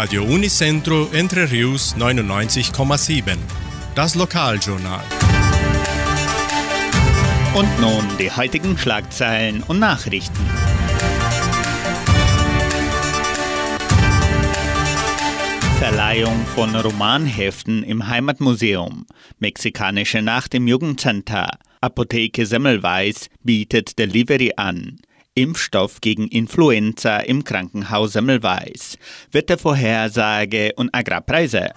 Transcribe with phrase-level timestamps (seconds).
[0.00, 3.36] Radio Unicentro Entre Rius 99,7.
[3.96, 5.02] Das Lokaljournal.
[7.52, 10.38] Und nun die heutigen Schlagzeilen und Nachrichten.
[15.80, 19.04] Verleihung von Romanheften im Heimatmuseum.
[19.40, 21.58] Mexikanische Nacht im Jugendcenter.
[21.80, 25.00] Apotheke Semmelweis bietet Delivery an.
[25.38, 28.98] Impfstoff gegen Influenza im Krankenhaus Semmelweis.
[29.30, 31.70] Wettervorhersage und Agrarpreise.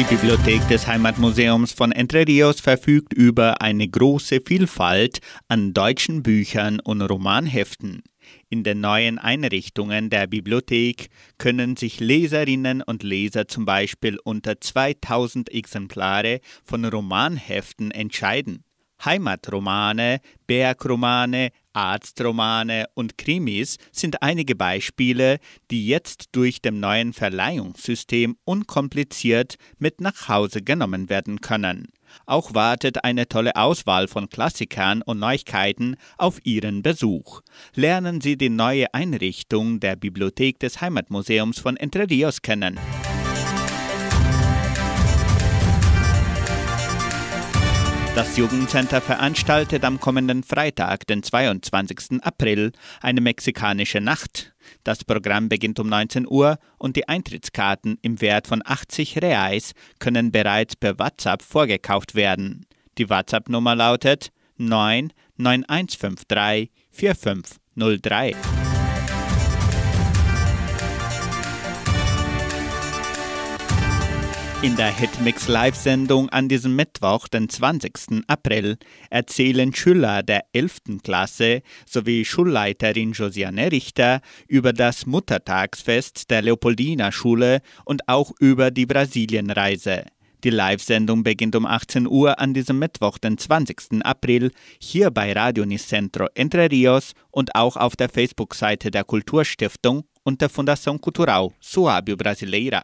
[0.00, 6.80] Die Bibliothek des Heimatmuseums von Entre Rios verfügt über eine große Vielfalt an deutschen Büchern
[6.80, 8.02] und Romanheften.
[8.48, 11.08] In den neuen Einrichtungen der Bibliothek
[11.38, 18.64] können sich Leserinnen und Leser zum Beispiel unter 2000 Exemplare von Romanheften entscheiden.
[19.04, 25.38] Heimatromane, Bergromane, Arztromane und Krimis sind einige Beispiele,
[25.70, 31.88] die jetzt durch dem neuen Verleihungssystem unkompliziert mit nach Hause genommen werden können.
[32.26, 37.40] Auch wartet eine tolle Auswahl von Klassikern und Neuigkeiten auf Ihren Besuch.
[37.74, 42.78] Lernen Sie die neue Einrichtung der Bibliothek des Heimatmuseums von Entre Rios kennen.
[48.16, 52.22] Das Jugendcenter veranstaltet am kommenden Freitag, den 22.
[52.22, 54.54] April, eine mexikanische Nacht.
[54.84, 60.32] Das Programm beginnt um 19 Uhr und die Eintrittskarten im Wert von 80 Reais können
[60.32, 62.64] bereits per WhatsApp vorgekauft werden.
[62.96, 68.34] Die WhatsApp-Nummer lautet 99153 4503.
[74.62, 78.24] In der Hitmix Live-Sendung an diesem Mittwoch, den 20.
[78.26, 78.78] April,
[79.10, 81.02] erzählen Schüler der 11.
[81.04, 88.86] Klasse sowie Schulleiterin Josiane Richter über das Muttertagsfest der Leopoldina Schule und auch über die
[88.86, 90.04] Brasilienreise.
[90.42, 94.04] Die Live-Sendung beginnt um 18 Uhr an diesem Mittwoch, den 20.
[94.04, 100.40] April, hier bei Radio Nicentro Entre Rios und auch auf der Facebook-Seite der Kulturstiftung und
[100.40, 102.82] der Fundação Cultural Suábio Brasileira.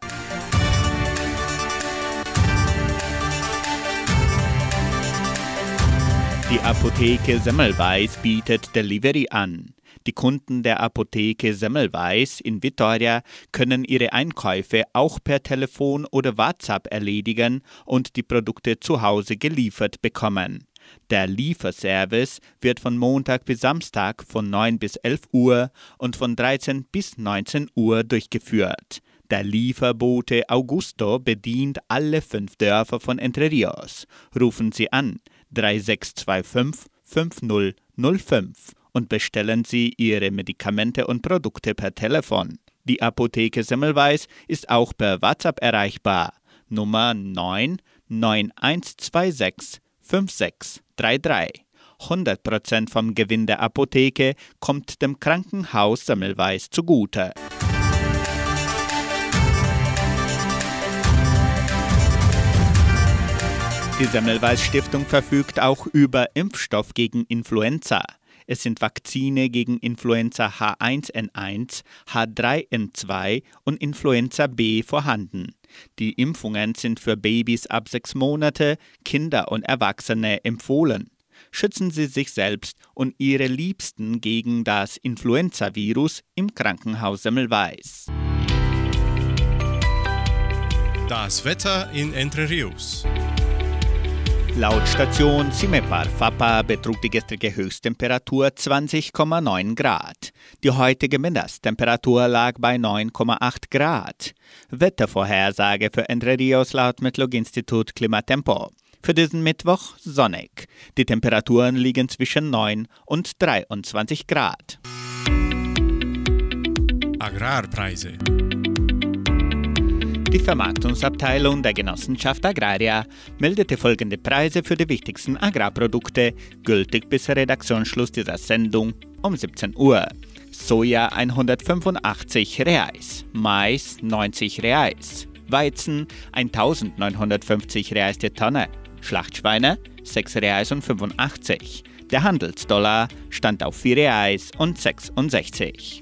[6.53, 9.73] Die Apotheke Semmelweis bietet Delivery an.
[10.05, 16.93] Die Kunden der Apotheke Semmelweis in Vitoria können ihre Einkäufe auch per Telefon oder WhatsApp
[16.93, 20.65] erledigen und die Produkte zu Hause geliefert bekommen.
[21.09, 26.83] Der Lieferservice wird von Montag bis Samstag von 9 bis 11 Uhr und von 13
[26.83, 28.99] bis 19 Uhr durchgeführt.
[29.31, 34.05] Der Lieferbote Augusto bedient alle fünf Dörfer von Entre Rios.
[34.39, 35.19] Rufen Sie an
[35.53, 42.59] 3625 5005 und bestellen Sie Ihre Medikamente und Produkte per Telefon.
[42.85, 46.33] Die Apotheke Semmelweis ist auch per WhatsApp erreichbar.
[46.69, 47.77] Nummer 9
[48.07, 51.65] 9126 5633.
[51.99, 57.31] 100% vom Gewinn der Apotheke kommt dem Krankenhaus Semmelweis zugute.
[63.99, 68.03] Die Semmelweis Stiftung verfügt auch über Impfstoff gegen Influenza.
[68.47, 75.53] Es sind Vakzine gegen Influenza H1N1, H3N2 und Influenza B vorhanden.
[75.99, 81.11] Die Impfungen sind für Babys ab sechs Monate, Kinder und Erwachsene empfohlen.
[81.51, 88.07] Schützen Sie sich selbst und Ihre Liebsten gegen das Influenzavirus im Krankenhaus Semmelweis.
[91.07, 93.05] Das Wetter in Entre Rios.
[94.55, 100.29] Laut Station Cimepar Fapa betrug die gestrige Höchsttemperatur 20,9 Grad.
[100.63, 104.35] Die heutige Mindesttemperatur lag bei 9,8 Grad.
[104.69, 108.69] Wettervorhersage für Entre Rios laut Metlog-Institut Klimatempo.
[109.01, 110.67] Für diesen Mittwoch sonnig.
[110.99, 114.79] Die Temperaturen liegen zwischen 9 und 23 Grad.
[117.17, 118.19] Agrarpreise.
[120.33, 123.05] Die Vermarktungsabteilung der Genossenschaft Agraria
[123.37, 126.33] meldete folgende Preise für die wichtigsten Agrarprodukte,
[126.63, 130.07] gültig bis Redaktionsschluss dieser Sendung um 17 Uhr.
[130.49, 138.69] Soja 185 Reais, Mais 90 Reais, Weizen 1950 Reais die Tonne,
[139.01, 141.83] Schlachtschweine 6 Reais und 85.
[142.09, 146.01] Der Handelsdollar stand auf 4 Reais und 66.